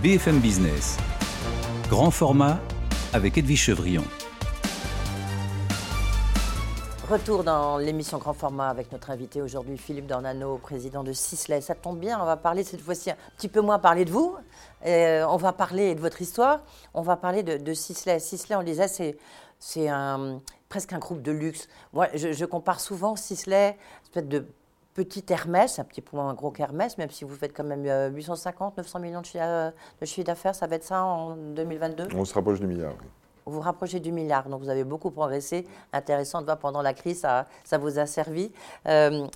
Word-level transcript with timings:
BFM 0.00 0.38
Business. 0.38 0.96
Grand 1.88 2.12
format 2.12 2.60
avec 3.12 3.36
Edwige 3.36 3.62
Chevrillon. 3.62 4.04
Retour 7.10 7.42
dans 7.42 7.78
l'émission 7.78 8.18
Grand 8.18 8.32
Format 8.32 8.68
avec 8.68 8.92
notre 8.92 9.10
invité 9.10 9.42
aujourd'hui, 9.42 9.76
Philippe 9.76 10.06
Dornano, 10.06 10.58
président 10.58 11.02
de 11.02 11.12
Sisley. 11.12 11.60
Ça 11.60 11.74
tombe 11.74 11.98
bien, 11.98 12.20
on 12.20 12.26
va 12.26 12.36
parler 12.36 12.62
cette 12.62 12.80
fois-ci 12.80 13.10
un 13.10 13.16
petit 13.36 13.48
peu 13.48 13.60
moins 13.60 13.80
parler 13.80 14.04
de 14.04 14.12
vous. 14.12 14.36
Euh, 14.86 15.24
on 15.28 15.36
va 15.36 15.52
parler 15.52 15.96
de 15.96 16.00
votre 16.00 16.22
histoire. 16.22 16.60
On 16.94 17.02
va 17.02 17.16
parler 17.16 17.42
de, 17.42 17.56
de 17.56 17.74
Sisley. 17.74 18.20
Sisley, 18.20 18.54
on 18.54 18.62
disait, 18.62 18.86
c'est, 18.86 19.18
c'est 19.58 19.88
presque 20.68 20.92
un 20.92 20.98
groupe 20.98 21.22
de 21.22 21.32
luxe. 21.32 21.68
Moi, 21.92 22.06
je, 22.14 22.44
compare 22.44 22.78
souvent 22.78 23.16
Sisley, 23.16 23.76
peut-être 24.12 24.28
de 24.28 24.46
petit 25.04 25.24
Hermès, 25.28 25.78
un 25.78 25.84
petit 25.84 26.00
peu 26.00 26.16
moins 26.16 26.34
gros 26.34 26.50
qu'Hermès, 26.50 26.98
même 26.98 27.10
si 27.10 27.24
vous 27.24 27.34
faites 27.36 27.56
quand 27.56 27.62
même 27.62 27.84
850, 28.14 28.78
900 28.78 28.98
millions 28.98 29.20
de 29.20 30.06
chiffre 30.06 30.26
d'affaires, 30.26 30.56
ça 30.56 30.66
va 30.66 30.74
être 30.74 30.84
ça 30.84 31.04
en 31.04 31.36
2022 31.36 32.08
On 32.16 32.24
se 32.24 32.34
rapproche 32.34 32.58
du 32.58 32.66
milliard. 32.66 32.94
Vous 33.46 33.54
vous 33.54 33.60
rapprochez 33.60 34.00
du 34.00 34.12
milliard, 34.12 34.48
donc 34.48 34.60
vous 34.60 34.68
avez 34.68 34.84
beaucoup 34.84 35.10
progressé. 35.10 35.66
Intéressant 35.92 36.40
de 36.40 36.46
voir 36.46 36.58
pendant 36.58 36.82
la 36.82 36.92
crise, 36.92 37.20
ça, 37.20 37.46
ça 37.64 37.78
vous 37.78 37.98
a 37.98 38.06
servi. 38.06 38.50
Euh, 38.86 39.26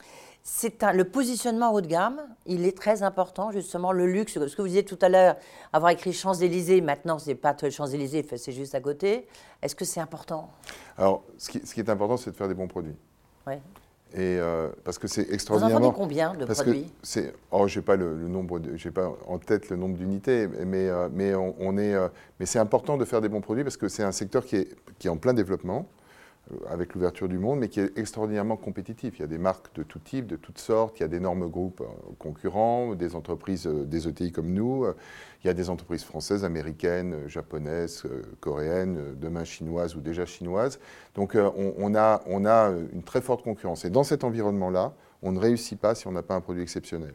c'est 0.43 0.83
le 0.93 1.05
positionnement 1.05 1.73
haut 1.73 1.81
de 1.81 1.87
gamme, 1.87 2.21
il 2.47 2.67
est 2.67 2.77
très 2.77 3.05
important, 3.05 3.53
justement, 3.53 3.93
le 3.93 4.07
luxe. 4.07 4.35
Ce 4.35 4.57
que 4.57 4.63
vous 4.63 4.69
disiez 4.69 4.85
tout 4.85 4.99
à 5.01 5.09
l'heure, 5.09 5.37
avoir 5.73 5.93
écrit 5.93 6.13
Champs-Élysées, 6.13 6.81
maintenant, 6.81 7.21
ce 7.21 7.29
n'est 7.29 7.37
pas 7.37 7.57
Champs-Élysées, 7.57 8.27
c'est 8.37 8.53
juste 8.53 8.75
à 8.75 8.81
côté. 8.81 9.29
Est-ce 9.63 9.77
que 9.77 9.85
c'est 9.85 10.01
important? 10.01 10.51
Alors, 10.99 11.23
ce 11.39 11.49
qui, 11.49 11.65
ce 11.65 11.73
qui, 11.73 11.81
est 11.81 11.89
important, 11.89 12.17
c'est 12.17 12.33
de 12.33 12.37
faire 12.37 12.49
des 12.49 12.55
bons 12.55 12.67
produits. 12.67 12.97
Oui. 13.47 13.55
Et 14.15 14.39
euh, 14.39 14.69
parce 14.85 14.99
que 14.99 15.09
c'est 15.09 15.33
extraordinairement. 15.33 15.87
Vous 15.87 15.93
en 15.93 15.93
combien 15.93 16.35
de 16.35 16.45
parce 16.45 16.63
produits 16.63 16.93
que 17.03 17.21
Oh, 17.51 17.67
j'ai 17.67 17.81
pas 17.81 17.97
le, 17.97 18.15
le, 18.15 18.29
nombre, 18.29 18.61
j'ai 18.75 18.91
pas 18.91 19.11
en 19.27 19.39
tête 19.39 19.71
le 19.71 19.77
nombre 19.77 19.97
d'unités, 19.97 20.49
mais 20.67 20.89
euh, 20.89 21.09
mais 21.11 21.35
on, 21.35 21.55
on 21.59 21.79
est, 21.79 21.95
euh, 21.95 22.09
mais 22.39 22.45
c'est 22.45 22.59
important 22.59 22.99
de 22.99 23.07
faire 23.07 23.23
des 23.23 23.31
bons 23.31 23.41
produits 23.41 23.65
parce 23.65 23.79
que 23.79 23.89
c'est 23.89 24.03
un 24.03 24.13
secteur 24.13 24.45
qui 24.45 24.57
est 24.57 24.69
qui 24.99 25.07
est 25.07 25.11
en 25.11 25.17
plein 25.17 25.33
développement 25.33 25.87
avec 26.69 26.95
l'ouverture 26.95 27.29
du 27.29 27.39
monde, 27.39 27.61
mais 27.61 27.69
qui 27.69 27.81
est 27.81 27.97
extraordinairement 27.97 28.57
compétitif. 28.57 29.19
Il 29.19 29.21
y 29.21 29.25
a 29.25 29.29
des 29.29 29.39
marques 29.39 29.75
de 29.75 29.83
tout 29.83 29.99
type, 29.99 30.27
de 30.27 30.37
toutes 30.37 30.59
sortes, 30.59 30.99
il 30.99 31.03
y 31.03 31.05
a 31.05 31.09
d'énormes 31.09 31.49
groupes 31.49 31.81
euh, 31.81 32.13
concurrents, 32.19 32.95
des 32.95 33.15
entreprises, 33.15 33.67
euh, 33.67 33.85
des 33.85 34.09
ETI 34.09 34.33
comme 34.33 34.53
nous, 34.53 34.87
il 35.43 35.47
y 35.47 35.51
a 35.51 35.55
des 35.55 35.71
entreprises 35.71 36.05
françaises, 36.05 36.45
américaines, 36.45 37.29
japonaises, 37.29 38.05
coréennes, 38.41 39.17
demain 39.21 39.45
chinoises 39.45 39.97
ou 39.97 40.01
déjà 40.01 40.27
chinoises. 40.27 40.79
Donc 41.15 41.37
on, 41.37 41.75
on, 41.79 41.95
a, 41.95 42.23
on 42.27 42.45
a 42.45 42.73
une 42.93 43.03
très 43.03 43.21
forte 43.21 43.43
concurrence. 43.43 43.85
Et 43.85 43.91
dans 43.91 44.05
cet 44.05 44.25
environnement-là, 44.25 44.93
on 45.23 45.33
ne 45.33 45.39
réussit 45.39 45.79
pas 45.79 45.95
si 45.95 46.07
on 46.07 46.13
n'a 46.13 46.23
pas 46.23 46.35
un 46.35 46.41
produit 46.41 46.63
exceptionnel. 46.63 47.15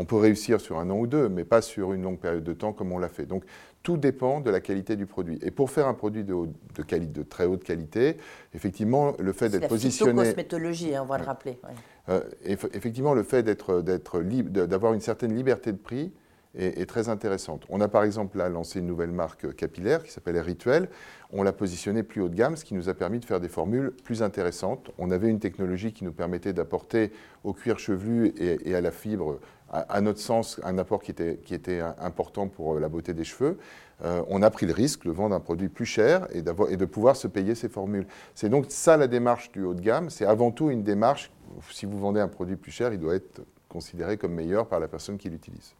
On 0.00 0.04
peut 0.04 0.16
réussir 0.16 0.60
sur 0.60 0.78
un 0.78 0.88
an 0.90 0.96
ou 0.96 1.08
deux, 1.08 1.28
mais 1.28 1.44
pas 1.44 1.60
sur 1.60 1.92
une 1.92 2.02
longue 2.02 2.20
période 2.20 2.44
de 2.44 2.52
temps 2.52 2.72
comme 2.72 2.92
on 2.92 2.98
l'a 2.98 3.08
fait. 3.08 3.26
Donc 3.26 3.44
tout 3.82 3.96
dépend 3.96 4.40
de 4.40 4.50
la 4.50 4.60
qualité 4.60 4.96
du 4.96 5.06
produit. 5.06 5.38
Et 5.42 5.50
pour 5.50 5.70
faire 5.70 5.86
un 5.86 5.94
produit 5.94 6.24
de, 6.24 6.34
haut, 6.34 6.48
de, 6.74 6.82
qualité, 6.82 7.20
de 7.20 7.22
très 7.22 7.44
haute 7.44 7.64
qualité, 7.64 8.16
effectivement, 8.54 9.14
le 9.18 9.32
fait 9.32 9.48
d'être 9.48 9.68
positionné. 9.68 10.12
C'est 10.12 10.16
la 10.16 10.24
cosmétologie, 10.30 10.90
on 10.98 11.04
va 11.04 11.14
ouais. 11.14 11.20
le 11.20 11.24
rappeler. 11.24 11.58
Ouais. 11.64 11.74
Euh, 12.08 12.22
effectivement, 12.44 13.14
le 13.14 13.22
fait 13.22 13.42
d'être, 13.42 13.82
d'être 13.82 14.20
libre, 14.20 14.66
d'avoir 14.66 14.94
une 14.94 15.00
certaine 15.00 15.34
liberté 15.34 15.72
de 15.72 15.78
prix 15.78 16.12
est, 16.54 16.80
est, 16.80 16.86
très 16.86 17.08
intéressante. 17.08 17.64
On 17.68 17.80
a 17.80 17.88
par 17.88 18.04
exemple 18.04 18.38
là 18.38 18.48
lancé 18.48 18.78
une 18.80 18.86
nouvelle 18.86 19.12
marque 19.12 19.54
capillaire 19.54 20.02
qui 20.02 20.10
s'appelle 20.10 20.38
Rituel. 20.38 20.88
On 21.30 21.42
l'a 21.42 21.52
positionnée 21.52 22.02
plus 22.02 22.22
haut 22.22 22.28
de 22.28 22.34
gamme, 22.34 22.56
ce 22.56 22.64
qui 22.64 22.74
nous 22.74 22.88
a 22.88 22.94
permis 22.94 23.20
de 23.20 23.24
faire 23.24 23.40
des 23.40 23.48
formules 23.48 23.92
plus 24.04 24.22
intéressantes. 24.22 24.90
On 24.98 25.10
avait 25.10 25.28
une 25.28 25.40
technologie 25.40 25.92
qui 25.92 26.04
nous 26.04 26.12
permettait 26.12 26.54
d'apporter 26.54 27.12
au 27.44 27.52
cuir 27.52 27.78
chevelu 27.78 28.32
et, 28.38 28.74
à 28.74 28.80
la 28.80 28.90
fibre 28.90 29.38
à, 29.70 30.00
notre 30.00 30.20
sens, 30.20 30.58
un 30.64 30.78
apport 30.78 31.02
qui 31.02 31.10
était, 31.10 31.80
important 31.98 32.48
pour 32.48 32.80
la 32.80 32.88
beauté 32.88 33.12
des 33.12 33.24
cheveux. 33.24 33.58
Euh, 34.02 34.22
on 34.28 34.40
a 34.40 34.50
pris 34.50 34.64
le 34.64 34.72
risque 34.72 35.04
de 35.04 35.10
vendre 35.10 35.34
un 35.34 35.40
produit 35.40 35.68
plus 35.68 35.84
cher 35.84 36.26
et, 36.32 36.40
de 36.40 36.84
pouvoir 36.86 37.16
se 37.16 37.28
payer 37.28 37.54
ces 37.54 37.68
formules. 37.68 38.06
C'est 38.34 38.48
donc 38.48 38.66
ça 38.70 38.96
la 38.96 39.08
démarche 39.08 39.52
du 39.52 39.62
haut 39.64 39.74
de 39.74 39.82
gamme. 39.82 40.08
C'est 40.08 40.24
avant 40.24 40.50
tout 40.50 40.70
une 40.70 40.82
démarche, 40.82 41.30
si 41.70 41.84
vous 41.84 41.98
vendez 41.98 42.20
un 42.20 42.28
produit 42.28 42.56
plus 42.56 42.72
cher, 42.72 42.94
il 42.94 42.98
doit 42.98 43.16
être 43.16 43.42
considéré 43.68 44.16
comme 44.16 44.32
meilleur 44.32 44.66
par 44.66 44.80
la 44.80 44.88
personne 44.88 45.18
qui 45.18 45.28
l'utilise. 45.28 45.74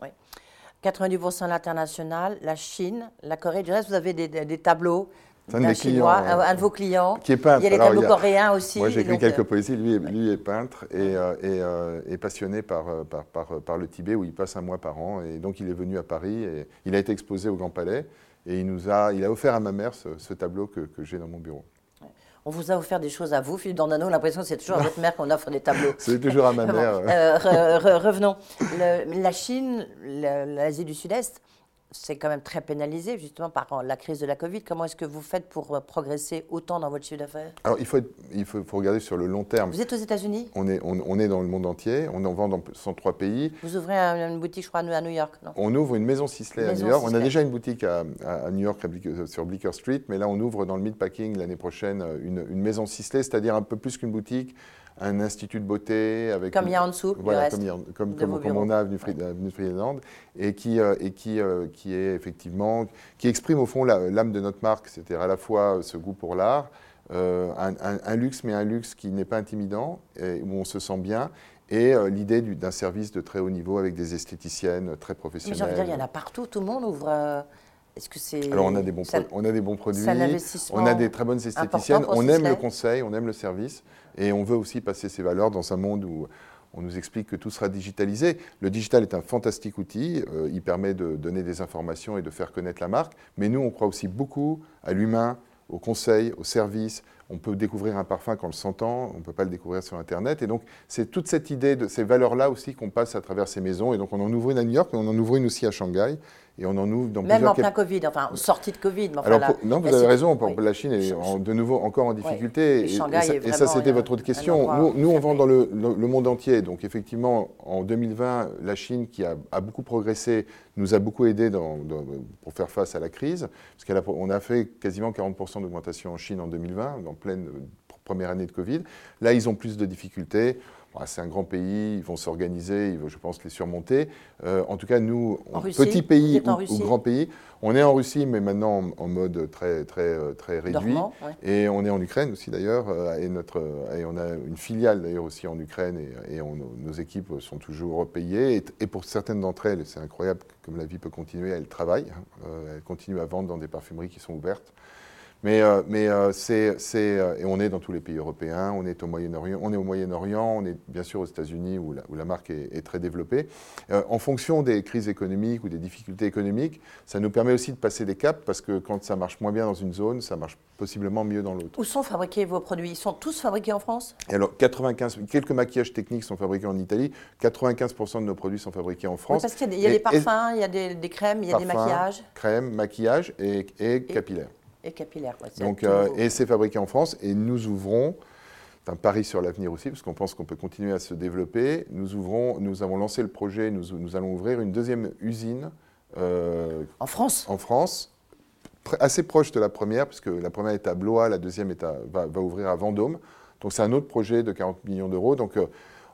90% 0.84 1.44
à 1.44 1.49
l'international, 1.49 2.39
la 2.43 2.56
Chine, 2.56 3.11
la 3.22 3.37
Corée. 3.37 3.62
Du 3.62 3.72
reste, 3.72 3.89
vous 3.89 3.94
avez 3.94 4.12
des, 4.12 4.28
des 4.28 4.59
tableaux 4.59 5.11
un 5.53 5.69
de, 5.69 5.75
Chinois, 5.75 6.21
clients, 6.21 6.41
un 6.41 6.55
de 6.55 6.61
vos 6.61 6.71
clients. 6.71 7.19
Qui 7.22 7.33
est 7.33 7.37
peintre. 7.37 7.61
Il 7.61 7.65
y 7.65 7.66
a 7.69 7.71
les 7.71 7.78
tableaux 7.78 8.00
Alors, 8.00 8.16
coréens 8.16 8.53
aussi. 8.53 8.78
Moi, 8.78 8.91
j'ai 8.91 9.00
écrit 9.00 9.12
donc, 9.12 9.21
quelques 9.21 9.43
poésies. 9.43 9.77
Lui, 9.77 9.99
lui 9.99 10.31
est 10.31 10.37
peintre 10.37 10.87
et, 10.91 11.16
euh, 11.16 11.34
et, 11.43 11.62
euh, 11.62 12.00
et 12.06 12.19
passionné 12.19 12.62
par, 12.62 13.05
par, 13.06 13.25
par, 13.25 13.61
par, 13.61 13.78
le 13.78 13.89
Tibet, 13.89 14.15
où 14.15 14.25
il 14.25 14.34
passe 14.34 14.56
un 14.56 14.61
mois 14.61 14.78
par 14.78 14.99
an. 14.99 15.22
Et 15.22 15.39
donc, 15.39 15.61
il 15.61 15.69
est 15.69 15.75
venu 15.75 15.99
à 15.99 16.03
Paris 16.03 16.44
et 16.44 16.66
il 16.84 16.95
a 16.95 16.99
été 16.99 17.12
exposé 17.12 17.49
au 17.49 17.56
Grand 17.56 17.71
Palais. 17.71 18.06
Et 18.47 18.60
il, 18.60 18.66
nous 18.66 18.89
a, 18.89 19.12
il 19.12 19.25
a 19.25 19.31
offert 19.31 19.55
à 19.55 19.60
ma 19.60 19.72
mère 19.72 19.95
ce, 19.95 20.10
ce 20.19 20.34
tableau 20.34 20.66
que, 20.66 20.81
que 20.81 21.03
j'ai 21.03 21.19
dans 21.19 21.28
mon 21.28 21.39
bureau. 21.39 21.65
On 22.48 22.50
vous 22.50 22.72
a 22.72 22.78
offert 22.78 22.98
des 22.98 23.10
choses 23.10 23.34
à 23.34 23.42
vous, 23.42 23.59
Philippe 23.59 23.76
Dandano. 23.76 24.09
L'impression 24.09 24.41
que 24.41 24.47
c'est 24.47 24.56
toujours 24.56 24.78
à 24.78 24.82
votre 24.82 24.98
mère 24.98 25.14
qu'on 25.14 25.31
offre 25.31 25.50
des 25.50 25.60
tableaux. 25.60 25.92
c'est 25.98 26.19
toujours 26.19 26.47
à 26.47 26.54
ma 26.54 26.64
mère. 26.72 27.03
Bon, 27.03 27.06
euh, 27.06 27.36
re, 27.36 27.78
re, 27.78 28.03
revenons. 28.03 28.36
Le, 28.78 29.20
la 29.20 29.32
Chine, 29.32 29.86
l'Asie 30.03 30.86
du 30.86 30.94
Sud-Est, 30.94 31.42
c'est 31.91 32.16
quand 32.16 32.28
même 32.28 32.43
très 32.43 32.60
pénalisé 32.60 33.19
justement 33.19 33.50
par 33.50 33.82
la 33.82 33.97
crise 33.97 34.21
de 34.21 34.26
la 34.26 34.37
Covid. 34.37 34.62
Comment 34.62 34.84
est-ce 34.84 34.97
que 34.97 35.04
vous 35.04 35.22
faites 35.22 35.49
pour 35.49 35.81
progresser 35.82 36.44
autant 36.50 36.81
dans 36.81 36.91
votre 36.91 37.04
chiffre 37.04 37.21
d'affaires? 37.21 37.53
Alors 37.65 37.78
il, 37.78 37.87
faut, 37.87 37.99
être, 37.99 38.10
il 38.34 38.44
faut, 38.44 38.62
faut, 38.65 38.76
regarder 38.76 39.00
sur 39.00 39.16
le 39.16 39.26
long 39.26 39.44
terme. 39.44 39.71
Vous 39.71 39.81
êtes 39.81 39.93
aux 39.93 39.97
États-Unis? 39.97 40.50
On 40.54 40.69
est, 40.69 40.81
on, 40.82 41.00
on, 41.06 41.19
est 41.19 41.28
dans 41.28 41.41
le 41.41 41.48
monde 41.48 41.66
entier, 41.66 42.09
on 42.12 42.25
en 42.25 42.34
vend 42.34 42.48
dans 42.48 42.62
103 42.72 43.16
pays. 43.16 43.53
Vous 43.62 43.77
ouvrez 43.77 43.97
une 43.97 44.38
boutique, 44.38 44.65
je 44.65 44.69
crois, 44.69 44.81
à 44.81 45.00
New 45.00 45.10
York, 45.10 45.34
non? 45.44 45.53
On 45.56 45.75
ouvre 45.75 45.94
une 45.94 46.04
maison 46.04 46.27
Sisley 46.27 46.65
à 46.65 46.75
New 46.75 46.87
York. 46.87 47.03
Sisley. 47.03 47.16
On 47.16 47.21
a 47.21 47.25
déjà 47.25 47.41
une 47.41 47.50
boutique 47.50 47.84
à, 47.84 48.04
à 48.27 48.50
New 48.50 48.60
York 48.60 48.81
sur 49.27 49.47
Bleecker 49.47 49.72
Street, 49.72 50.03
mais 50.09 50.19
là 50.19 50.28
on 50.28 50.38
ouvre 50.41 50.66
dans 50.66 50.77
le 50.77 50.82
Meatpacking 50.82 51.38
l'année 51.38 51.56
prochaine 51.56 52.04
une, 52.22 52.44
une 52.50 52.60
maison 52.60 52.87
Sisley, 52.87 53.22
c'est-à-dire 53.22 53.54
un 53.54 53.62
peu 53.62 53.77
plus 53.77 53.97
qu'une 53.97 54.12
boutique 54.12 54.54
un 55.00 55.20
institut 55.20 55.60
de 55.60 55.64
beauté 55.64 56.31
avec 56.32 56.53
comme 56.53 56.66
il 56.66 56.72
y 56.72 56.75
a 56.75 56.84
en 56.84 56.88
dessous 56.88 57.16
voilà 57.19 57.50
comme, 57.50 57.60
a, 57.60 57.76
comme, 57.94 58.14
comme, 58.16 58.41
comme 58.42 58.56
on 58.56 58.70
a 58.70 58.78
avenue, 58.78 58.98
avenue 59.20 59.50
Friedland 59.50 60.00
et 60.36 60.54
qui 60.54 60.81
euh, 60.81 60.94
et 61.00 61.12
qui 61.12 61.41
euh, 61.41 61.66
qui 61.72 61.94
est 61.94 62.14
effectivement 62.14 62.86
qui 63.19 63.28
exprime 63.28 63.59
au 63.59 63.66
fond 63.66 63.84
l'âme 63.84 64.32
de 64.32 64.41
notre 64.41 64.59
marque 64.62 64.88
c'est-à-dire 64.88 65.20
à 65.20 65.26
la 65.26 65.36
fois 65.36 65.81
ce 65.82 65.97
goût 65.97 66.12
pour 66.12 66.34
l'art 66.34 66.70
euh, 67.10 67.53
un, 67.56 67.72
un, 67.81 67.98
un, 68.04 68.16
luxe 68.16 68.44
mais 68.44 68.53
un 68.53 68.64
luxe 68.64 68.94
qui 68.94 69.09
n'est 69.09 69.25
pas 69.25 69.38
intimidant 69.38 70.00
et 70.16 70.42
où 70.42 70.53
on 70.54 70.64
se 70.64 70.78
sent 70.78 70.98
bien 70.98 71.30
et 71.70 71.94
euh, 71.94 72.09
l'idée 72.09 72.41
d'un 72.41 72.70
service 72.70 73.12
de 73.12 73.20
très 73.20 73.41
haut 73.41 73.50
niveau 73.50 73.78
avec 73.78 73.94
des 73.94 74.15
esthéticiennes 74.15 74.97
très 74.97 75.15
professionnelles. 75.15 75.54
Mais 75.54 75.59
j'ai 75.59 75.65
envie 75.65 75.72
de 75.72 75.84
dire, 75.84 75.94
il 75.94 75.98
y 75.98 76.03
en 76.03 76.04
a 76.04 76.09
partout, 76.09 76.47
tout 76.47 76.60
le 76.60 76.66
monde 76.66 76.84
ouvre. 76.84 77.44
Est-ce 77.98 78.09
que 78.09 78.20
c'est 78.20 78.53
Alors 78.53 78.66
on 78.66 78.76
a 78.76 78.82
des 78.82 78.92
bons, 78.92 79.03
ça, 79.03 79.25
on 79.32 79.44
a 79.44 79.50
des 79.50 79.60
bons 79.60 79.75
produits, 79.75 80.06
on 80.72 80.86
a 80.86 80.94
des 80.94 81.10
très 81.10 81.25
bonnes 81.25 81.44
esthéticiennes, 81.44 82.04
on 82.09 82.28
aime 82.28 82.44
le 82.44 82.54
conseil, 82.54 83.03
on 83.03 83.12
aime 83.12 83.26
le 83.26 83.32
service, 83.32 83.82
et 84.16 84.31
on 84.31 84.44
veut 84.44 84.54
aussi 84.54 84.81
passer 84.81 85.09
ces 85.09 85.20
valeurs 85.20 85.50
dans 85.50 85.72
un 85.72 85.76
monde 85.76 86.04
où 86.04 86.28
on 86.75 86.81
nous 86.81 86.97
explique 86.97 87.26
que 87.26 87.34
tout 87.34 87.50
sera 87.50 87.69
digitalisé. 87.69 88.38
Le 88.60 88.70
digital 88.70 89.03
est 89.03 89.14
un 89.14 89.20
fantastique 89.20 89.78
outil, 89.78 90.22
euh, 90.32 90.48
il 90.53 90.62
permet 90.62 90.94
de 90.94 91.16
donner 91.16 91.42
des 91.42 91.60
informations 91.60 92.16
et 92.16 92.22
de 92.22 92.31
faire 92.31 92.53
connaître 92.53 92.81
la 92.81 92.86
marque, 92.86 93.14
mais 93.36 93.48
nous 93.48 93.59
on 93.59 93.70
croit 93.70 93.88
aussi 93.88 94.06
beaucoup 94.06 94.60
à 94.84 94.92
l'humain, 94.92 95.36
au 95.69 95.80
conseil, 95.80 96.32
au 96.36 96.44
service. 96.44 97.03
On 97.31 97.39
peut 97.39 97.56
découvrir 97.56 97.97
un 97.99 98.05
parfum 98.05 98.37
quand 98.37 98.47
on 98.47 98.50
le 98.50 98.55
s'entend, 98.55 99.12
on 99.15 99.19
ne 99.19 99.22
peut 99.22 99.34
pas 99.34 99.44
le 99.44 99.50
découvrir 99.50 99.83
sur 99.83 99.99
Internet. 99.99 100.43
Et 100.43 100.47
donc, 100.47 100.62
c'est 100.87 101.11
toute 101.11 101.28
cette 101.28 101.50
idée 101.50 101.77
de 101.77 101.87
ces 101.87 102.03
valeurs-là 102.03 102.49
aussi 102.49 102.75
qu'on 102.75 102.89
passe 102.89 103.15
à 103.15 103.21
travers 103.21 103.49
ces 103.49 103.61
maisons. 103.61 103.93
Et 103.93 103.99
donc, 103.99 104.12
on 104.12 104.21
en 104.21 104.33
ouvre 104.33 104.50
une 104.50 104.59
à 104.59 104.65
New 104.65 104.72
York, 104.72 104.91
et 104.94 104.97
on 104.97 105.06
en 105.06 105.19
ouvre 105.19 105.37
une 105.37 105.47
aussi 105.47 105.66
à 105.66 105.71
Shanghai. 105.71 106.16
Et 106.61 106.66
on 106.66 106.71
en 106.71 106.91
ouvre 106.91 107.09
dans 107.11 107.22
Même 107.22 107.47
en 107.47 107.55
plein 107.55 107.71
Covid, 107.71 108.00
enfin, 108.09 108.31
sortie 108.34 108.72
de 108.72 108.78
Covid. 108.78 109.11
Mais 109.11 109.19
enfin, 109.19 109.28
Alors, 109.28 109.41
la, 109.41 109.47
pour, 109.53 109.65
non, 109.65 109.78
vous 109.78 109.94
avez 109.94 110.06
raison, 110.09 110.37
oui. 110.41 110.55
la 110.59 110.72
Chine 110.72 110.93
est 110.93 111.12
en, 111.12 111.39
de 111.39 111.53
nouveau 111.53 111.77
encore 111.77 112.06
en 112.06 112.15
difficulté. 112.15 112.81
Oui. 112.81 112.91
Et, 112.91 112.94
et, 112.94 112.97
ça, 112.97 113.34
et, 113.34 113.53
ça, 113.53 113.66
c'était 113.69 113.93
votre 113.93 114.10
autre 114.10 114.25
question. 114.25 114.75
Nous, 114.77 114.93
nous, 114.97 115.09
on 115.09 115.21
vend 115.21 115.37
dans 115.37 115.47
le, 115.47 115.71
le, 115.72 115.95
le, 115.95 116.07
monde 116.09 116.27
entier. 116.27 116.60
Donc, 116.60 116.83
effectivement, 116.83 117.51
en 117.65 117.84
2020, 117.84 118.51
la 118.65 118.75
Chine, 118.75 119.07
qui 119.07 119.25
a, 119.25 119.36
a 119.53 119.60
beaucoup 119.60 119.83
progressé, 119.83 120.47
nous 120.77 120.95
a 120.95 120.98
beaucoup 120.98 121.27
aidé 121.27 121.48
dans, 121.48 121.77
dans, 121.77 122.04
pour 122.42 122.53
faire 122.53 122.71
face 122.71 122.97
à 122.97 122.98
la 122.98 123.09
crise. 123.09 123.48
Parce 123.77 124.03
qu'on 124.03 124.30
a, 124.30 124.34
a 124.34 124.41
fait 124.41 124.66
quasiment 124.80 125.13
40% 125.13 125.63
d'augmentation 125.63 126.13
en 126.13 126.16
Chine 126.16 126.41
en 126.41 126.48
2020, 126.48 127.04
en 127.07 127.15
pleine 127.18 127.48
première 128.04 128.30
année 128.30 128.47
de 128.47 128.53
Covid. 128.53 128.80
Là, 129.20 129.34
ils 129.34 129.48
ont 129.48 129.54
plus 129.54 129.76
de 129.76 129.84
difficultés. 129.84 130.59
Bon, 130.94 131.00
c'est 131.04 131.20
un 131.20 131.26
grand 131.26 131.44
pays, 131.44 131.98
ils 131.98 132.03
vont 132.03 132.16
s'organiser, 132.16 132.92
ils 132.92 132.98
vont, 132.98 133.09
je 133.09 133.18
pense, 133.18 133.44
les 133.44 133.50
surmonter. 133.50 134.09
Euh, 134.44 134.65
en 134.68 134.78
tout 134.78 134.86
cas, 134.86 134.98
nous, 134.98 135.38
on, 135.53 135.60
petit 135.60 136.00
pays 136.00 136.41
ou, 136.41 136.72
ou, 136.72 136.78
grand 136.78 136.98
pays, 136.98 137.28
on 137.60 137.76
est 137.76 137.82
en 137.82 137.92
Russie, 137.92 138.24
mais 138.24 138.41
maintenant 138.41 138.94
en, 138.97 139.04
en 139.04 139.09
mode 139.09 139.50
très, 139.50 139.84
très, 139.84 140.16
très 140.38 140.60
réduit. 140.60 140.94
Dormant, 140.94 141.12
ouais. 141.22 141.34
Et 141.42 141.68
on 141.68 141.84
est 141.84 141.91
en 141.91 142.00
Ukraine 142.00 142.32
aussi, 142.32 142.50
d'ailleurs. 142.50 142.86
Et, 143.18 143.28
notre, 143.28 143.60
et 143.94 144.06
on 144.06 144.16
a 144.16 144.30
une 144.30 144.56
filiale, 144.56 145.03
d'ailleurs, 145.03 145.24
aussi 145.24 145.47
en 145.47 145.59
Ukraine. 145.60 145.98
Et, 146.30 146.36
et 146.36 146.41
on, 146.41 146.56
nos 146.56 146.92
équipes 146.92 147.38
sont 147.41 147.59
toujours 147.59 148.09
payées. 148.09 148.56
Et, 148.56 148.65
et 148.80 148.86
pour 148.86 149.04
certaines 149.04 149.42
d'entre 149.42 149.66
elles, 149.66 149.84
c'est 149.84 150.00
incroyable 150.00 150.41
comme 150.65 150.78
la 150.78 150.86
vie 150.86 150.97
peut 150.97 151.10
continuer, 151.10 151.50
elles 151.50 151.68
travaillent. 151.68 152.12
Euh, 152.47 152.76
elles 152.76 152.82
continuent 152.82 153.20
à 153.20 153.26
vendre 153.26 153.48
dans 153.48 153.59
des 153.59 153.68
parfumeries 153.68 154.09
qui 154.09 154.20
sont 154.20 154.32
ouvertes. 154.32 154.72
Mais, 155.45 155.63
euh, 155.63 155.83
mais 155.87 156.09
euh, 156.09 156.33
c'est, 156.33 156.77
euh, 156.97 157.37
et 157.39 157.45
on 157.45 157.61
est 157.61 157.69
dans 157.69 157.79
tous 157.79 157.93
les 157.93 158.01
pays 158.01 158.17
européens, 158.17 158.73
on 158.73 158.85
est 158.87 159.03
au 159.05 159.07
Moyen-Orient, 159.07 159.61
on 159.63 159.73
est 159.73 159.77
au 159.77 159.85
Moyen-Orient, 159.85 160.57
on 160.59 160.67
est 160.67 160.77
bien 160.89 161.05
sûr 161.05 161.21
aux 161.21 161.27
États-Unis 161.27 161.79
où 161.79 161.93
la, 161.93 162.03
où 162.09 162.17
la 162.17 162.25
marque 162.25 162.51
est, 162.51 162.71
est 162.73 162.83
très 162.83 162.99
développée. 162.99 163.49
en 163.91 164.19
fonction 164.19 164.63
des 164.63 164.83
crises 164.83 165.09
économiques 165.09 165.63
ou 165.63 165.69
des 165.69 165.79
difficultés 165.79 166.27
économiques, 166.27 166.81
ça 167.07 167.21
nous 167.21 167.31
permet 167.31 167.53
aussi 167.53 167.71
de 167.71 167.77
passer 167.77 168.05
des 168.05 168.17
caps 168.17 168.41
parce 168.45 168.61
que 168.61 168.79
quand 168.79 169.05
ça 169.05 169.15
marche 169.15 169.41
moins 169.41 169.53
bien 169.53 169.67
dans 169.67 169.75
une 169.75 169.95
zone, 169.95 170.21
ça 170.21 170.37
marche 170.37 170.59
possiblement 170.77 171.25
mieux 171.25 171.43
dans 171.43 171.55
l'autre. 171.55 171.79
Où 171.79 171.85
sont 171.85 172.03
fabriqués 172.03 172.45
vos 172.45 172.61
produits? 172.61 172.91
Ils 172.91 172.97
sont 172.97 173.13
tous 173.13 173.41
fabriqués 173.41 173.73
en 173.73 173.81
France? 173.81 174.17
Alors 174.29 174.57
95, 174.57 175.21
quelques 175.31 175.53
maquillages 175.53 175.93
techniques 175.93 176.25
sont 176.25 176.37
fabriqués 176.37 176.67
en 176.67 176.79
Italie, 176.79 177.13
95% 177.41 178.21
de 178.21 178.25
nos 178.25 178.35
produits 178.35 178.59
sont 178.59 178.73
fabriqués 178.73 179.07
en 179.07 179.17
France. 179.17 179.43
parce 179.43 179.55
qu'il 179.55 179.73
y 179.75 179.87
a, 179.87 179.91
des, 179.91 179.99
parfums, 180.01 180.55
il 180.55 180.61
y 180.61 180.65
a 180.65 180.69
des, 180.69 181.09
crèmes, 181.09 181.45
il 181.45 181.51
y 181.51 181.55
a 181.55 181.59
des 181.59 181.65
maquillages. 181.65 182.25
Crèmes, 182.35 182.75
maquillages 182.75 183.33
et, 183.39 183.67
et 183.79 184.03
capillaires. 184.03 184.49
Et 184.89 184.93
capillaire, 184.93 185.37
Donc, 185.61 185.85
euh, 185.85 186.09
et 186.17 186.31
c'est 186.31 186.47
fabriqué 186.47 186.79
en 186.79 186.87
France 186.87 187.19
et 187.21 187.35
nous 187.35 187.67
ouvrons, 187.67 188.17
c'est 188.83 188.91
un 188.91 188.97
pari 188.97 189.23
sur 189.23 189.43
l'avenir 189.43 189.71
aussi, 189.71 189.91
parce 189.91 190.01
qu'on 190.01 190.15
pense 190.15 190.33
qu'on 190.33 190.47
peut 190.47 190.57
continuer 190.57 190.93
à 190.93 190.99
se 190.99 191.13
développer. 191.13 191.85
Nous, 191.91 192.15
ouvrons, 192.15 192.59
nous 192.59 192.83
avons 192.83 192.97
lancé 192.97 193.21
le 193.21 193.29
projet, 193.29 193.71
nous, 193.71 193.99
nous 193.99 194.17
allons 194.17 194.33
ouvrir 194.33 194.63
une 194.63 194.73
deuxième 194.73 195.13
usine. 195.21 195.71
Euh, 196.17 196.85
en 197.01 197.07
France 197.07 197.45
En 197.51 197.59
France, 197.59 198.15
assez 198.99 199.25
proche 199.25 199.53
de 199.53 199.61
la 199.61 199.69
première, 199.69 200.07
puisque 200.07 200.29
la 200.29 200.49
première 200.49 200.73
est 200.73 200.87
à 200.87 200.95
Blois, 200.95 201.29
la 201.29 201.37
deuxième 201.37 201.71
est 201.71 201.85
à, 201.85 201.99
va, 202.11 202.25
va, 202.25 202.41
ouvrir 202.41 202.69
à 202.69 202.77
Vendôme. 202.77 203.19
Donc 203.61 203.75
c'est 203.75 203.83
un 203.83 203.93
autre 203.93 204.09
projet 204.09 204.43
de 204.43 204.53
40 204.53 204.87
millions 204.87 205.11
d'euros. 205.11 205.37
Donc 205.37 205.59
euh, 205.59 205.67